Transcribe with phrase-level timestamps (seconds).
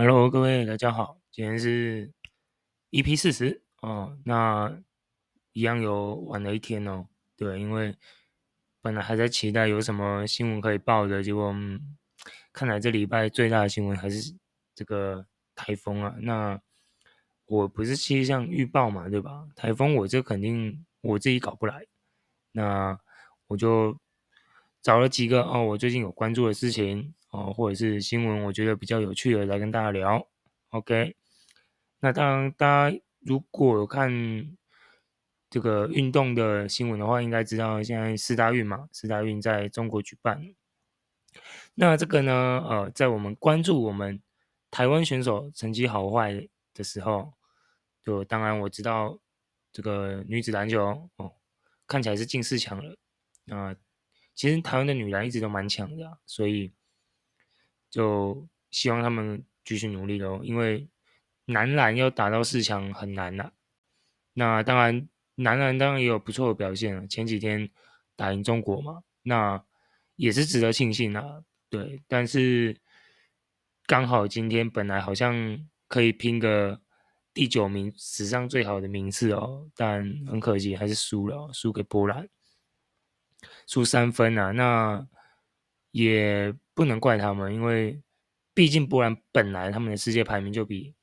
[0.00, 2.12] Hello，各位大家好，今天是
[2.92, 4.80] EP 四十哦，那
[5.52, 7.96] 一样有晚了一天哦，对，因为
[8.80, 11.98] 本来还在期待有什么新闻可以报的，结果、嗯、
[12.52, 14.32] 看来这礼拜最大的新闻还是
[14.72, 15.26] 这个
[15.56, 16.14] 台风啊。
[16.20, 16.60] 那
[17.46, 19.48] 我不是气象预报嘛，对吧？
[19.56, 21.84] 台风我这肯定我自己搞不来，
[22.52, 22.96] 那
[23.48, 23.98] 我就
[24.80, 27.14] 找了几个哦，我最近有关注的事情。
[27.30, 30.26] 哦，或者是新闻，我觉得比较有趣的，来跟大家聊。
[30.70, 31.14] OK，
[32.00, 34.10] 那当然，大家如果有看
[35.50, 40.54] 这个运动的新闻的话，应该知道现在四大运嘛，四大运在中国举办。
[41.74, 42.32] 那这个呢，
[42.66, 44.20] 呃，在我们关注我们
[44.70, 47.34] 台湾选手成绩好坏的时候，
[48.02, 49.18] 就当然我知道
[49.70, 51.32] 这个女子篮球哦，
[51.86, 52.96] 看起来是进四强了。
[53.44, 53.76] 那、呃、
[54.34, 56.72] 其实台湾的女篮一直都蛮强的、所以。
[57.90, 60.88] 就希望他们继续努力喽，因为
[61.46, 63.52] 男篮要打到四强很难呐、啊。
[64.34, 67.68] 那当然，男篮当然也有不错的表现了，前几天
[68.14, 69.62] 打赢中国嘛，那
[70.16, 71.42] 也是值得庆幸啊。
[71.70, 72.76] 对，但是
[73.86, 76.80] 刚好今天本来好像可以拼个
[77.34, 82.28] 第九名，史上最好的名次哦，但很可惜还是输了，输给波兰，
[83.66, 84.52] 输三分啊。
[84.52, 85.06] 那
[85.90, 86.54] 也。
[86.78, 88.00] 不能怪他们，因为
[88.54, 90.94] 毕竟波兰本来他们的世界排名就比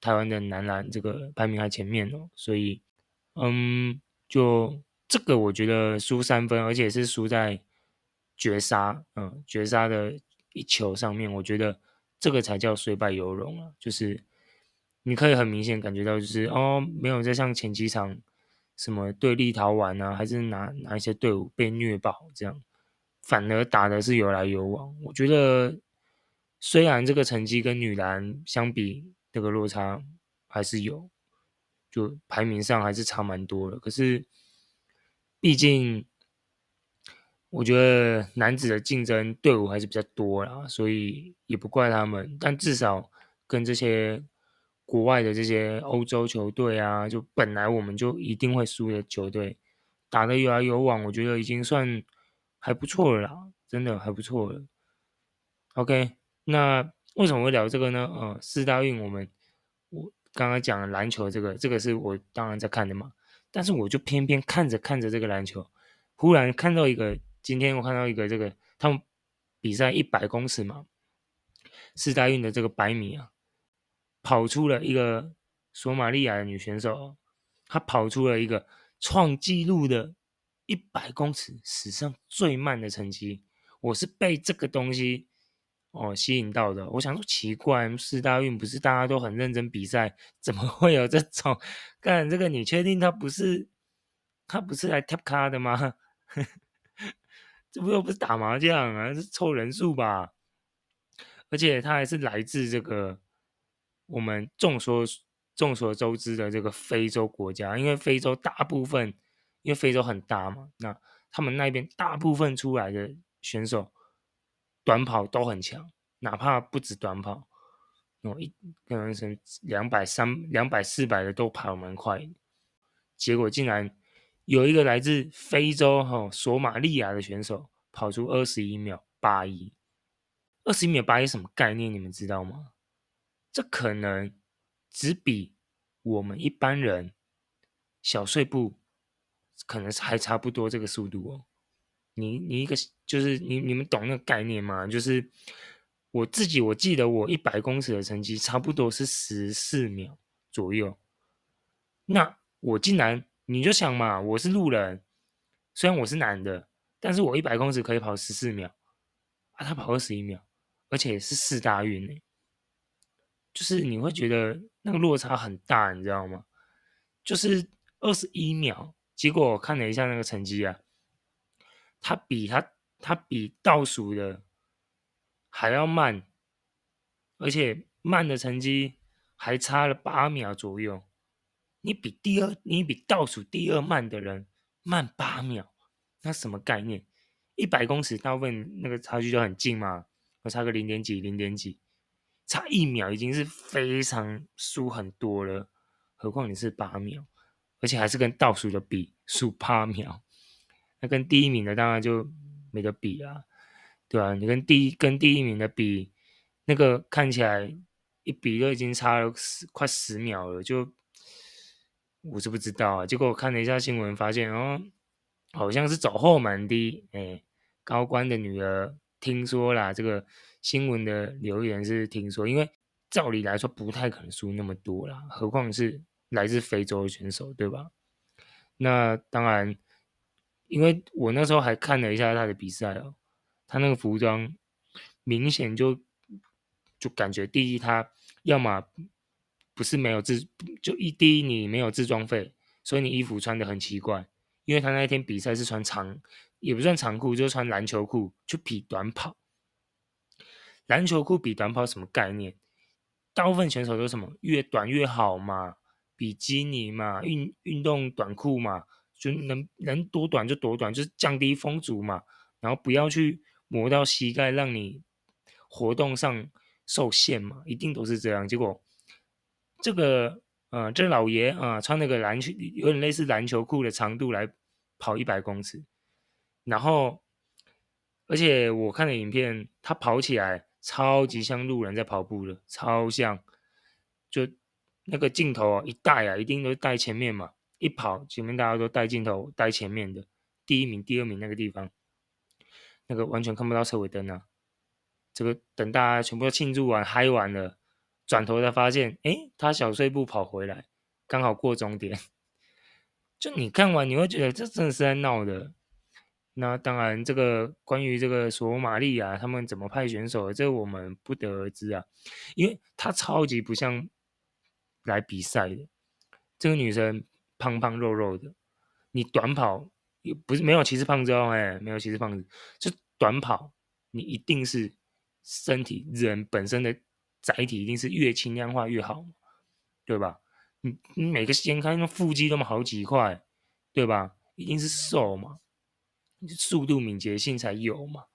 [0.00, 2.82] 台湾的男篮这个排名还前面哦，所以，
[3.36, 7.60] 嗯，就这个我觉得输三分，而且是输在
[8.36, 10.18] 绝杀，嗯，绝杀的
[10.52, 11.78] 一球上面，我觉得
[12.18, 14.20] 这个才叫虽败犹荣啊，就是
[15.04, 18.18] 你可以很明显感觉到，就是哦，没有再像前几场
[18.76, 22.60] 什么对立陶宛啊，还是哪哪一些队伍被虐爆这样。
[23.22, 25.78] 反而打的是有来有往，我觉得
[26.58, 30.02] 虽然这个成绩跟女篮相比，这个落差
[30.48, 31.08] 还是有，
[31.90, 33.78] 就排名上还是差蛮多的。
[33.78, 34.24] 可是
[35.38, 36.04] 毕竟
[37.50, 42.36] 我觉得男子的竞争队伍还是比较多啦，所以也不怪他们。
[42.40, 43.10] 但至少
[43.46, 44.24] 跟这些
[44.84, 49.56] 国外的这些欧洲球队啊，就本来我们就一定会输的球队，
[50.08, 52.02] 打得有来有往，我觉得已经算。
[52.60, 54.62] 还不错了啦，真的还不错了。
[55.74, 56.12] OK，
[56.44, 58.06] 那为什么会聊这个呢？
[58.06, 59.28] 呃，四大运我们
[59.88, 63.12] 我刚刚讲了篮球这个，这个是我当然在看的嘛。
[63.50, 65.66] 但是我就偏偏看着看着这个篮球，
[66.14, 69.00] 忽然看到一个，今天我看到一个这个他们
[69.60, 70.84] 比赛一百公尺嘛，
[71.96, 73.32] 四大运的这个百米啊，
[74.22, 75.32] 跑出了一个
[75.72, 77.16] 索马利亚的女选手，
[77.66, 78.66] 她跑出了一个
[79.00, 80.14] 创纪录的。
[80.70, 83.42] 一百公尺史上最慢的成绩，
[83.80, 85.26] 我是被这个东西
[85.90, 86.88] 哦吸引到的。
[86.90, 91.60] 我想说奇怪，四大运不是大家都很认真比赛，怎么会有这种？
[92.00, 93.68] 干这个你确定他不是
[94.46, 95.94] 他不是来贴卡的吗？
[97.72, 100.34] 这不又不是打麻将啊，是凑人数吧？
[101.48, 103.18] 而且他还是来自这个
[104.06, 105.04] 我们众所
[105.56, 109.12] 众所周知的这个非洲国家，因为非洲大部分。
[109.62, 110.98] 因为非洲很大嘛，那
[111.30, 113.92] 他们那边大部分出来的选手
[114.84, 115.90] 短跑都很强，
[116.20, 117.46] 哪怕不止短跑，
[118.22, 118.52] 哦一
[118.86, 122.28] 可能是两百三、两百四百的都跑蛮快，
[123.16, 123.94] 结果竟然
[124.46, 129.72] 有一个来自非洲哈、哦、索马利亚的选手跑出二十一秒八一，
[130.64, 131.92] 二十一秒八一什么概念？
[131.92, 132.72] 你们知道吗？
[133.52, 134.32] 这可能
[134.88, 135.54] 只比
[136.02, 137.12] 我们一般人
[138.02, 138.76] 小碎步。
[139.66, 141.44] 可能是还差不多这个速度哦，
[142.14, 142.74] 你你一个
[143.06, 144.86] 就是你你们懂那个概念吗？
[144.86, 145.30] 就是
[146.10, 150.18] 我自己我记得我一百公尺的成绩差不多是十四秒
[150.50, 150.98] 左右，
[152.06, 155.04] 那我竟然你就想嘛，我是路人，
[155.74, 158.74] 虽然我是男的，但是我一百公尺可以跑十四秒
[159.52, 160.44] 啊，他跑二十一秒，
[160.88, 162.20] 而且是四大运呢，
[163.54, 166.44] 就是你会觉得那个落差很大，你知道吗？
[167.22, 167.70] 就是
[168.00, 168.94] 二十一秒。
[169.20, 170.80] 结果我看了一下那个成绩啊，
[172.00, 174.42] 他比他他比倒数的
[175.50, 176.26] 还要慢，
[177.36, 178.96] 而且慢的成绩
[179.36, 181.02] 还差了八秒左右。
[181.82, 184.46] 你比第二，你比倒数第二慢的人
[184.82, 185.70] 慢八秒，
[186.22, 187.04] 那什么概念？
[187.56, 190.06] 一百公尺大部分那个差距就很近嘛，
[190.44, 191.78] 我差个零点几零点几，
[192.46, 195.68] 差一秒已经是非常输很多了，
[196.16, 197.26] 何况你是八秒。
[197.80, 200.20] 而且还是跟倒数的比数八秒，
[201.00, 202.30] 那跟第一名的当然就
[202.70, 203.42] 没得比啊，
[204.08, 204.34] 对吧？
[204.34, 206.12] 你跟第一跟第一名的比，
[206.66, 207.74] 那个看起来
[208.24, 210.92] 一比都已经差了十快十秒了，就
[212.22, 213.06] 我是不知道啊。
[213.06, 214.80] 结果我看了一下新闻，发现哦，
[215.52, 217.42] 好像是走后门的，哎，
[217.82, 220.24] 高官的女儿听说啦，这个
[220.60, 222.68] 新闻的留言是听说，因为
[223.08, 226.00] 照理来说不太可能输那么多啦，何况是
[226.30, 227.90] 来自非洲的选手，对吧？
[228.78, 229.76] 那当然，
[230.66, 233.14] 因为我那时候还看了一下他的比赛哦，
[233.68, 234.52] 他那个服装
[235.22, 236.00] 明显就。
[236.98, 238.06] 就感觉第一，他
[238.42, 238.84] 要么
[239.72, 240.46] 不是没有自，
[240.82, 242.52] 就一第一你没有自装费，
[242.84, 244.28] 所以你衣服穿的很奇怪。
[244.66, 246.20] 因为他那一天比赛是穿长，
[246.58, 249.38] 也不算长裤，就穿篮球裤去比短跑。
[250.88, 252.54] 篮球裤比短跑什么概念？
[253.32, 255.76] 大部分选手都什么越短越好嘛，
[256.20, 258.84] 比基尼嘛，运运动短裤嘛，
[259.16, 262.22] 就能能多短就多短，就是降低风阻嘛，
[262.60, 265.00] 然后不要去磨到膝盖，让你
[265.70, 266.50] 活动上。
[266.86, 268.48] 受限嘛，一定都是这样。
[268.48, 268.82] 结果
[269.80, 274.52] 这个呃，这老爷啊、穿那个篮球有点类似篮球裤的长度来
[274.98, 275.84] 跑一百公尺，
[276.64, 277.22] 然后
[278.26, 283.38] 而且我看的影片，他跑起来超级像路人在跑步的，超像。
[284.28, 284.48] 就
[285.10, 290.24] 那个镜头啊，一带啊，一定都带前面嘛，一跑前面大家都带镜头带前面的，
[290.64, 291.90] 第一名、第二名那个地方，
[293.08, 294.42] 那个完全看不到车尾灯啊。
[295.34, 297.78] 这个等大家全部都庆祝完、嗨完了，
[298.26, 300.84] 转头才发现，诶，他小碎步跑回来，
[301.26, 302.18] 刚好过终点。
[303.38, 305.72] 就你看完，你会觉得这真的是在闹的。
[306.54, 312.04] 那当然，这个关于这个索马利亚他们怎么派选手，这个我们不得而知啊，
[312.54, 314.06] 因为他超级不像
[315.04, 315.88] 来比赛的。
[316.58, 317.24] 这个女生
[317.58, 318.54] 胖胖肉肉的，
[319.12, 319.90] 你短跑
[320.22, 322.46] 也不是没有歧视胖子哦，哎，没有歧视胖子，
[322.78, 323.72] 就短跑
[324.10, 324.92] 你一定是。
[325.42, 326.94] 身体人本身的
[327.40, 329.24] 载体一定是越轻量化越好，
[330.04, 330.38] 对吧？
[330.82, 333.42] 你你每个掀开那腹肌那么好几块，
[333.90, 334.36] 对吧？
[334.54, 335.58] 一定是瘦嘛，
[336.46, 338.26] 速度敏捷性才有嘛。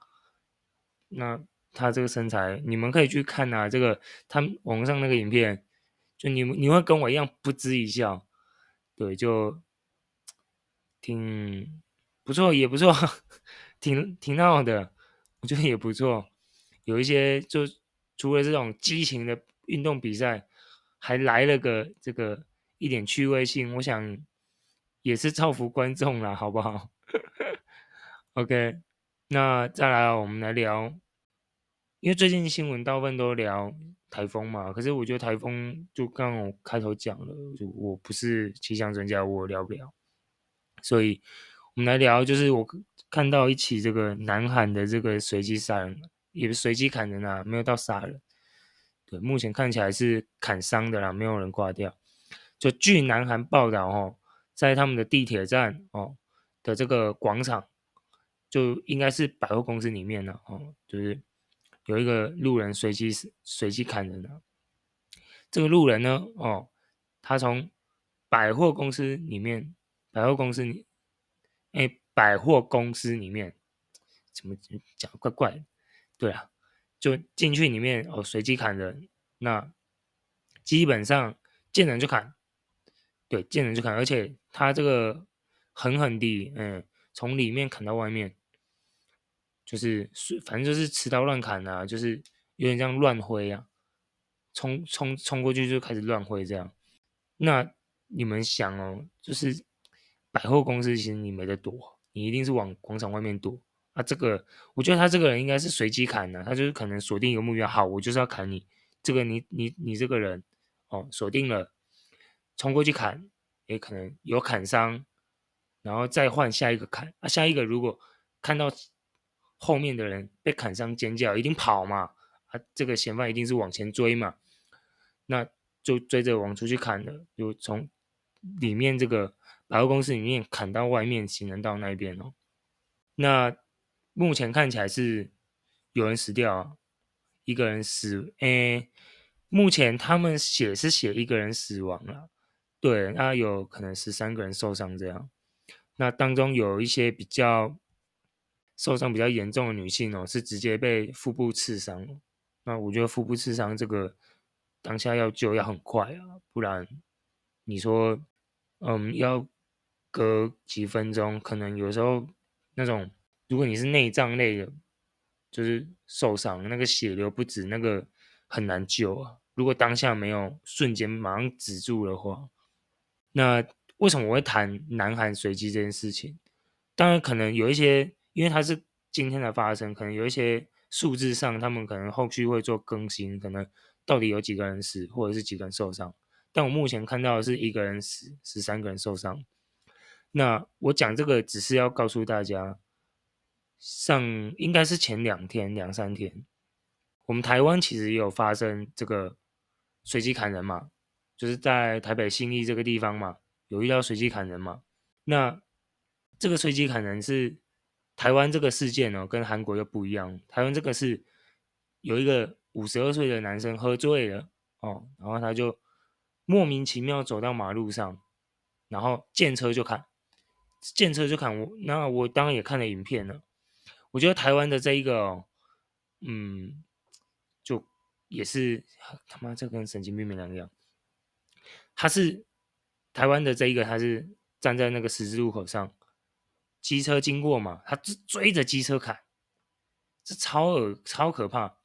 [1.10, 1.40] 那
[1.72, 5.64] 他这个身材，你们可以去看啊，这个他网上那个影片，
[6.18, 8.26] 就你你会跟我一样不知一笑，
[8.96, 9.62] 对，就
[11.02, 11.82] 挺
[12.24, 12.94] 不错，也不错，
[13.80, 14.92] 挺挺好的，
[15.42, 16.28] 我觉得也不错。
[16.86, 17.62] 有一些就
[18.18, 20.48] 除了这种激情的运动比赛，
[21.00, 22.46] 还来了个这个
[22.78, 24.18] 一点趣味性，我想
[25.02, 26.90] 也是造福观众啦，好不好？
[28.34, 28.80] OK，
[29.30, 30.94] 那再来我们来聊，
[32.00, 33.74] 因为最近新闻大部分都聊
[34.16, 39.94] 台风嘛，可是我觉得台风就刚我开头讲了，就我不是气象专家，我聊不了，
[40.82, 41.22] 所以
[41.76, 42.66] 我们来聊，就是我
[43.10, 46.02] 看到一起这个南韩的这个随机杀人。
[46.36, 48.20] 也是随机砍人啊，没有到杀人。
[49.06, 51.96] 对，目前看起来是砍伤的啦，没有人挂掉。
[52.60, 54.18] 就据南韩报道哦，
[54.54, 56.18] 在他们的地铁站哦
[56.62, 57.70] 的这个广场，
[58.50, 61.22] 就应该是百货公司里面了哦，就是
[61.86, 63.10] 有一个路人随机
[63.44, 64.42] 随机砍人了。
[65.52, 66.70] 这个路人呢，哦，
[67.22, 67.70] 他从
[68.28, 69.74] 百货公司里面，
[70.12, 70.86] 百货公司里，
[71.72, 73.56] 哎，百货公司里面
[74.34, 74.56] 怎么
[74.98, 75.64] 讲怪怪的？
[76.18, 76.50] 对啊，
[77.00, 79.72] 就进去里面哦，随机砍人，那
[80.64, 81.38] 基本上
[81.72, 82.34] 见人就砍，
[83.28, 85.26] 对，见人就砍，而且他这个
[85.72, 88.36] 狠狠地，嗯，从里面砍到外面，
[89.66, 90.10] 就是
[90.46, 92.22] 反正就是持刀乱砍啊，就是
[92.56, 93.66] 有点像乱挥啊，
[94.54, 96.72] 冲冲冲过去就开始乱挥这样。
[97.38, 97.74] 那
[98.08, 99.66] 你们想哦，就是
[100.32, 103.60] 百货公司其实你没得躲，你一定是往广场外面躲。
[103.94, 108.66] 啊，这个我觉得他这个人应该是随机砍的，他就是可能锁定一个目标，好，我就是要砍你。
[109.02, 110.44] 这个你你你这个人，
[110.90, 111.72] 哦，锁定了，
[112.58, 113.30] 冲过去砍，
[113.68, 115.06] 也可能有砍伤，
[115.82, 117.14] 然后再换下一个砍。
[117.22, 117.98] 啊，下一个如果
[118.42, 118.70] 看到
[119.66, 122.12] 后面的人被砍伤尖叫，一定跑嘛。
[122.48, 124.36] 啊，这个嫌犯一定是往前追嘛，
[125.26, 125.48] 那
[125.82, 127.90] 就追着往出去砍了，就从
[128.62, 129.34] 里面这个
[129.68, 132.34] 百货公司里面砍到外面行人道那边哦，
[133.16, 133.58] 那。
[134.18, 135.30] 目前看起来是
[135.92, 136.78] 有人死掉，
[137.44, 138.88] 一个人死，诶，
[139.50, 142.30] 目前他们写是写一个人死亡了，
[142.80, 145.30] 对，那有可能十三个人受伤这样，
[145.98, 147.76] 那当中有一些比较
[148.76, 152.08] 受伤比较严重的女性哦，是直接被腹部刺伤，
[152.64, 154.16] 那我觉得腹部刺伤这个
[154.82, 156.88] 当下要救要很快啊，不然
[157.64, 158.20] 你说，
[158.80, 159.48] 嗯，要
[160.12, 162.28] 隔几分钟，可能有时候
[162.74, 163.10] 那种。
[163.48, 164.74] 如果你是内脏类的，
[165.52, 168.08] 就是受伤，那个血流不止，那个
[168.48, 169.38] 很难救啊。
[169.54, 172.50] 如果当下没有瞬间马上止住的话，
[173.34, 173.64] 那
[173.98, 176.40] 为什么我会谈南韩随机这件事情？
[176.96, 183.66] 当然，可能有一些，因为它是今天的发生，可能有一些数字上，他们可能后续会做更新，可能
[184.06, 186.14] 到底有几个人死，或者是几个人受伤。
[186.54, 189.44] 但我目前看到的是一个人死，十三个人受伤。
[190.32, 192.78] 那我讲这个只是要告诉大家，
[193.80, 196.46] 上应该是前两天、两三天，
[197.26, 199.38] 我们台湾其实也有发生这个。
[200.08, 200.92] 随机砍人嘛，
[201.36, 203.38] 就是在台北信义这个地方嘛，
[203.70, 204.84] 有遇到随机砍人嘛。
[205.24, 205.64] 那
[206.38, 207.58] 这个随机砍人是
[208.16, 210.40] 台湾这个事件哦，跟韩国又不一样。
[210.48, 211.24] 台湾这个是
[212.02, 215.78] 有一个五十二岁的男生喝醉了哦，然后他就
[216.46, 218.22] 莫名其妙走到马路上，
[218.88, 220.06] 然后见车就砍，
[220.82, 221.72] 见车就砍我。
[221.80, 223.42] 那我当然也看了影片了，
[224.12, 225.46] 我觉得台湾的这一个哦，
[226.22, 226.82] 嗯。
[227.66, 227.84] 就
[228.28, 228.84] 也是
[229.28, 230.70] 他妈，这跟神经病没两样。
[231.96, 232.46] 他是
[233.12, 234.30] 台湾的这一个，他是
[234.62, 235.92] 站在那个十字路口上，
[236.86, 239.20] 机车经过嘛，他追追着机车砍，
[240.24, 241.80] 这超恶超可怕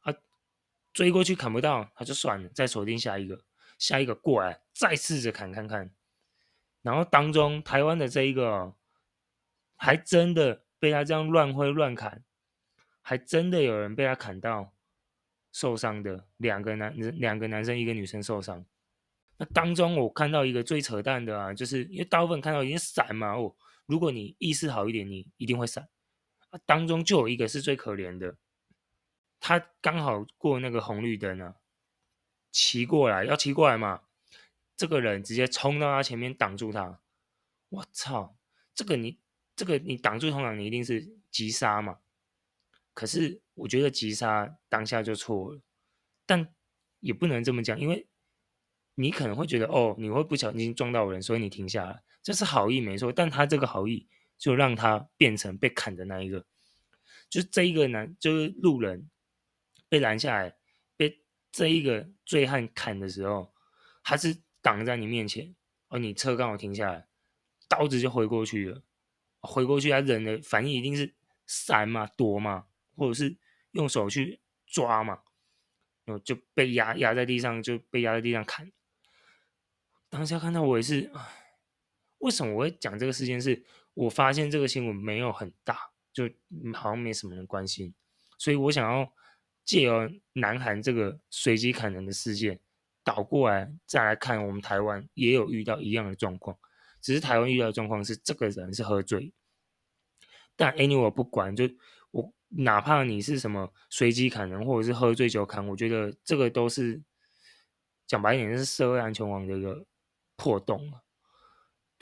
[0.00, 0.12] 啊！
[0.92, 3.44] 追过去砍不到，他就算了，再锁定下一个，
[3.78, 5.94] 下一个过来再试着砍看看。
[6.82, 8.74] 然后当中台湾的这一个，
[9.76, 12.24] 还真的被他这样乱挥乱砍，
[13.00, 14.74] 还真的有人被他砍到。
[15.52, 18.64] 受伤的两个男人，两个男生，一个女生受伤。
[19.36, 23.54] 那当中我看到一个最扯淡的啊，就是因为大部分看到已经闪嘛，哦，
[23.86, 25.88] 如果你意识好一点，你一定会闪。
[26.50, 28.36] 啊，当中就有一个是最可怜的，
[29.40, 31.56] 他刚好过那个红绿灯啊，
[32.50, 34.02] 骑过来要骑过来嘛，
[34.76, 37.00] 这个人直接冲到他前面挡住他。
[37.70, 38.36] 我操，
[38.74, 39.18] 这个你
[39.56, 41.98] 这个你挡住，通常你一定是急刹嘛。
[42.94, 45.60] 可是我觉得急刹当下就错了，
[46.26, 46.54] 但
[47.00, 48.06] 也不能这么讲，因为
[48.94, 53.12] 你可能会觉得哦，你会不小心撞到人，所以你停下来，这是好意没错。
[53.12, 56.46] 但他这个好意就让他变成被砍的那一个，
[57.28, 59.10] 就是这一个男，就是路人
[59.88, 60.56] 被拦下来，
[60.96, 63.52] 被这一个醉汉砍的时候，
[64.02, 65.54] 他是挡在你面前，
[65.88, 67.06] 而你车刚好停下来，
[67.68, 68.82] 刀子就挥过去了，
[69.40, 71.14] 挥过去，他人的反应一定是
[71.46, 72.66] 闪嘛，躲嘛。
[72.94, 73.34] 或者是
[73.70, 75.20] 用手去抓嘛，
[76.04, 78.70] 然后就被压压在地上，就被压在地上砍。
[80.10, 81.10] 当下看到我也是，
[82.22, 83.64] 为什么我会讲这个事件是？
[83.94, 85.76] 我发现这个新闻没有很大，
[86.12, 86.24] 就
[86.72, 87.94] 好像没什么人关心，
[88.38, 89.12] 所以我想要
[89.64, 92.58] 借由南韩这个随机砍人的事件
[93.04, 96.56] 倒过来再来看，我们台湾也有遇到一样的状况，
[97.02, 99.34] 只是台湾遇到的状况是这个人是喝醉，
[100.56, 101.68] 但 anyway 我不管就。
[102.12, 107.02] 我哪怕你是什么随机砍人，或者是喝醉酒砍，我觉得这个都是
[108.06, 109.86] 讲白一点，是社会安全网的一个
[110.36, 110.92] 破洞。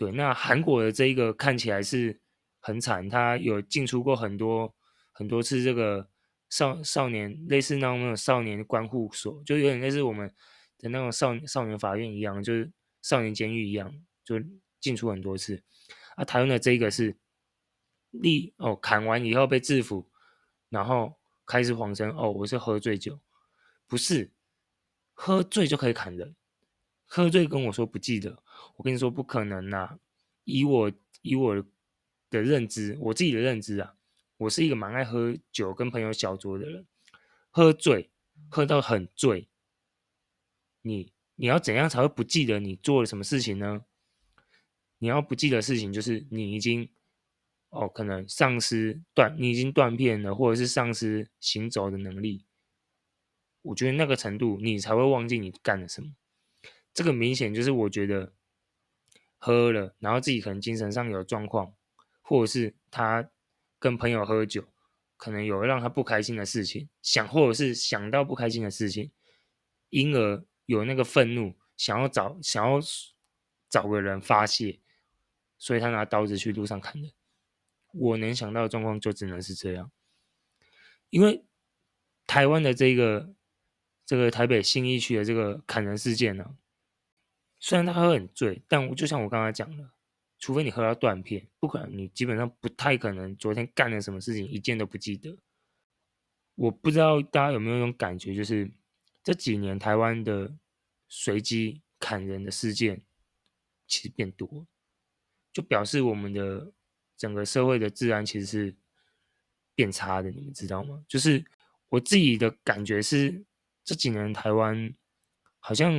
[0.00, 2.18] 对，那韩国的这一个看起来是
[2.58, 4.74] 很惨，他有进出过很多
[5.12, 6.08] 很多次这个
[6.48, 10.26] 少少年，类似那种少年关护所，就有点类似我们
[10.78, 14.36] 的那种少少年法院一样，就是少年监狱一样，就
[14.80, 15.62] 进出很多次。
[16.16, 17.18] 啊，台湾的这个是。
[18.12, 20.10] 立哦，砍完以后被制服，
[20.68, 21.16] 然后
[21.46, 23.20] 开始谎称哦，我是喝醉酒，
[23.86, 24.32] 不是
[25.12, 26.34] 喝醉就可以砍人，
[27.06, 28.42] 喝醉跟我说不记得，
[28.76, 29.98] 我跟你说不可能呐、啊，
[30.44, 31.64] 以我以我
[32.30, 33.94] 的认知，我自己的认知啊，
[34.36, 36.86] 我是一个蛮爱喝酒跟朋友小酌的人，
[37.50, 38.10] 喝醉
[38.48, 39.48] 喝到很醉，
[40.82, 43.84] 你你要怎样才会不记得你做了什么事情呢？
[44.98, 46.90] 你要不记得事情就是你已经。
[47.72, 52.44] 哦，可能丧失断，你已经断片了，或者是丧失行走的能力。
[53.62, 56.16] 我觉得那个程度，你才会忘记你干了什么。
[56.92, 58.32] 这个明显就是我觉得
[59.42, 61.74] 喝了，然后自己可能精神上有状况，
[62.20, 63.30] 或者是他
[63.78, 64.62] 跟朋友喝酒，
[65.16, 69.10] 可能有让他不开心的事情，想或者是想到不开心的事情，
[69.88, 72.78] 因而有那个愤怒，想要找想要
[73.70, 74.78] 找个人发泄，
[75.56, 77.10] 所以他拿刀子去路上砍人。
[77.92, 79.90] 我能想到的状况就只能是这样，
[81.08, 81.42] 因为
[82.26, 83.34] 台湾的这个
[84.06, 86.54] 这个台北信义区的这个砍人事件呢、
[87.60, 89.88] 虽然他喝很醉，但我就像我刚刚讲的，
[90.38, 95.38] 除非你喝到断片，不可能，你基本上不太可能昨天干了什么事情一件都不记得。
[96.56, 98.68] 我不知道大家有没有一种感觉，就是
[99.22, 100.52] 这几年台湾的
[101.08, 103.00] 随机砍人的事件
[103.86, 104.66] 其实变多，
[105.52, 106.72] 就表示我们的。
[107.20, 108.74] 整个社会的治安其实是
[109.74, 111.04] 变差的，你们知道吗？
[111.06, 111.44] 就是
[111.90, 113.44] 我自己的感觉是，
[113.84, 114.94] 这几年台湾
[115.58, 115.92] 好像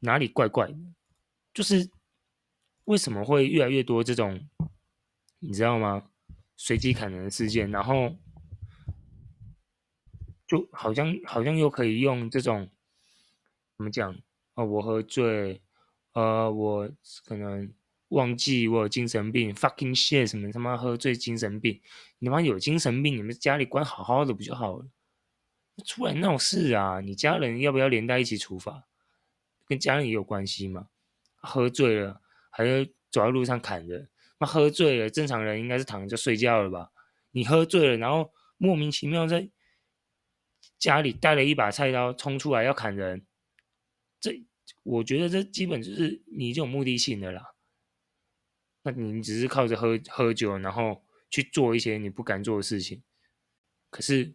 [0.00, 0.76] 哪里怪怪的，
[1.52, 1.90] 就是
[2.84, 4.48] 为什么会越来越多这种，
[5.38, 6.10] 你知道吗？
[6.56, 8.16] 随机砍人事件，然后
[10.46, 12.68] 就好像好像又可以用这种
[13.76, 14.14] 怎么讲？
[14.54, 15.60] 哦，我喝醉，
[16.12, 16.88] 呃，我
[17.24, 17.72] 可能
[18.08, 21.80] 忘记我有精神病，fucking shit，什么他妈喝醉精神病？
[22.20, 24.86] 你妈有精神病，你们家里管好好的不就好了？
[25.84, 27.00] 出来闹事啊！
[27.00, 28.86] 你家人要不要连带一起处罚？
[29.66, 30.88] 跟家人也有关系吗？
[31.36, 34.08] 喝醉了还要走在路上砍人？
[34.38, 36.92] 那喝醉了，正常人应该是躺着就睡觉了吧？
[37.30, 39.50] 你喝醉了，然后莫名其妙在
[40.78, 43.26] 家里带了一把菜刀冲出来要砍人，
[44.20, 44.44] 这
[44.82, 47.54] 我觉得这基本就是你这种目的性的啦。
[48.82, 53.02] 那你只是靠着喝喝酒，然后去做一些你不敢做的事情，
[53.90, 54.34] 可是。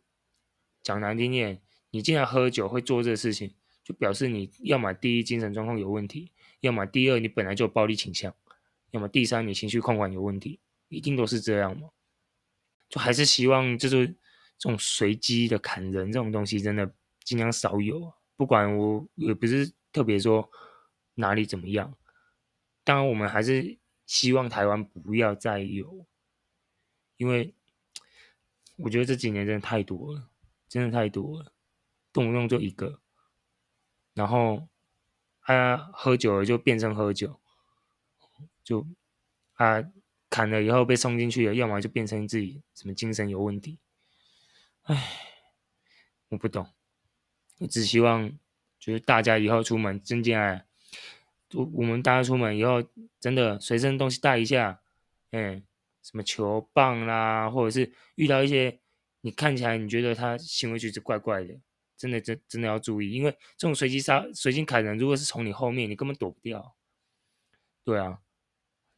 [0.81, 3.53] 讲难听点，你竟然喝酒会做这事情，
[3.89, 8.31] 就表示你要么第一精神状况有问题，要么第二你本来就有暴力倾向，
[8.91, 11.89] 要么第三你情绪控管有问题，一定都是这样嘛？
[12.87, 14.05] 就还是希望就是
[14.59, 16.93] 这种随机的砍人这种东西真的
[17.23, 20.47] 尽量少有，不管我也不是特别说
[21.15, 21.91] 哪里怎么样，
[22.83, 26.05] 当然我们还是希望台湾不要再有，
[27.17, 27.51] 因为
[28.75, 30.29] 我觉得这几年真的太多了。
[30.69, 31.51] 真的太多了，
[32.13, 33.01] 动不动就一个，
[34.13, 34.67] 然后
[35.41, 37.39] 他喝酒了就变成喝酒，
[38.63, 38.85] 就
[39.55, 39.91] 他
[40.29, 43.79] 砍了以后被送进去了，要么就变成自己什么精神有问题。
[44.83, 45.21] 唉，
[46.29, 46.67] 我不懂，
[47.59, 48.31] 我只希望
[48.79, 50.65] 就是大家以后出门真进来，
[51.53, 52.83] 我我们大家出门以后
[53.19, 54.81] 真的随身东西带一下，
[55.31, 55.63] 嗯，
[56.01, 58.79] 什么球棒啦，或者是遇到一些。
[59.21, 61.59] 你看起来你觉得他行为举止怪怪的，
[61.99, 66.77] 真的真真的要注意，因为这种随机杀、随机砍人，如果是从你后面，你根本躲不掉。
[67.83, 68.21] 对啊，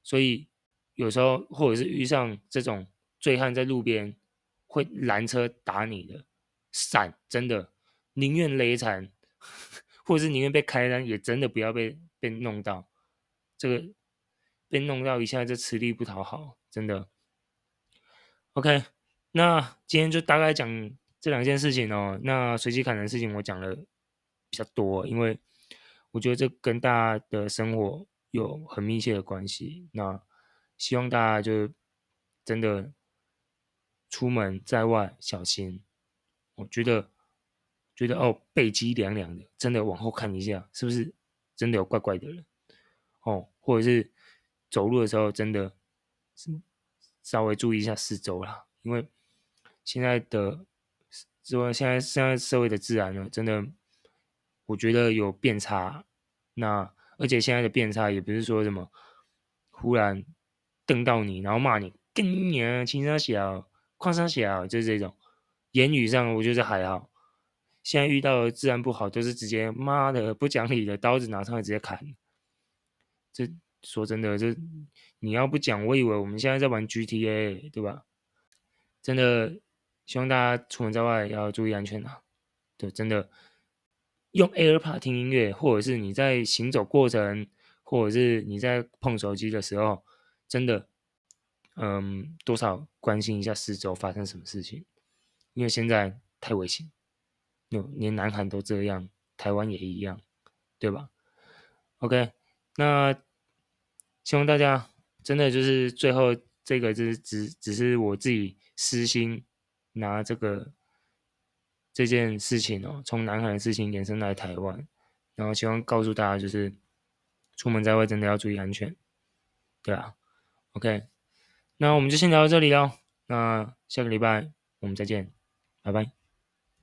[0.04, 0.48] 所以
[0.94, 2.88] 有时候或者是遇上这种
[3.20, 4.16] 醉汉在路边
[4.68, 6.26] 会拦车打你的，
[6.72, 7.74] 闪真的
[8.14, 9.12] 宁愿勒残，
[10.06, 12.88] 或者是宁愿被开单，也真的不要被被弄到。
[13.58, 13.84] 这个
[14.68, 17.10] 被弄到一下就吃力不讨好，真的。
[18.54, 18.84] OK。
[19.34, 22.20] 那今天就大概讲这两件事情哦。
[22.24, 23.76] 那随机砍人事情我讲了
[24.50, 25.40] 比较多，因为
[26.10, 29.88] 我觉得这跟大家的生活有很密切的关系。
[29.94, 30.22] 那
[30.78, 31.72] 希望大家就
[32.44, 32.92] 真的
[34.10, 35.84] 出门在外小心。
[36.56, 37.12] 我觉得
[37.96, 41.14] 觉得哦，背脊凉凉的，真的往后看一下，是不是
[41.56, 42.44] 真的有怪怪的人？
[43.22, 44.12] 哦，或者是
[44.70, 45.74] 走路的时候真的
[47.22, 49.08] 稍微注意一下四周啦，因为。
[49.84, 50.64] 现在的，
[51.58, 53.66] 说现在现在社会的治安呢，真的，
[54.66, 56.06] 我觉得有变差。
[56.54, 58.92] 那而且现在的变差也不是说什么
[59.70, 60.24] 忽然
[60.86, 65.16] 瞪到你，然后骂你，跟你娘，轻声小，矿声小，就是这种
[65.72, 67.10] 言语上，我觉得还好。
[67.84, 72.16] 现在遇到的治安不好，都是直接妈的不讲理的，刀子拿上来直接砍。
[73.34, 73.50] 这
[73.82, 74.56] 说真的，这
[75.20, 78.06] 你要不讲，我以为我们现在在玩 GTA，对吧？
[79.02, 79.60] 真的。
[80.12, 82.21] 希望大家出门在外要注意安全啊！
[82.76, 83.30] 对，真的
[84.32, 87.47] 用 AirPod 听音乐，或者是你在行走过程，
[87.82, 90.04] 或者是你在碰手机的时候，
[90.50, 90.89] 真的，
[91.78, 94.84] 嗯，多少关心一下四周发生什么事情，
[95.54, 96.91] 因为现在太危险，
[97.69, 100.19] 有连南韩都这样，台湾也一样，
[100.78, 101.08] 对吧
[102.00, 102.34] ？OK，
[102.76, 103.17] 那
[104.26, 104.89] 希望大家
[105.24, 109.45] 真的就是最后这个就是只只是我自己私心。
[109.94, 110.72] 拿这个
[111.94, 114.88] 这件事情哦，从南海的事情延伸来台湾，
[115.36, 116.74] 然后希望告诉大家，就是
[117.56, 118.96] 出门在外真的要注意安全，
[119.84, 120.16] 对啊
[120.74, 121.04] ，OK，
[121.78, 122.92] 那我们就先聊到这里喽，
[123.28, 125.32] 那下个礼拜我们再见，
[125.82, 126.21] 拜拜。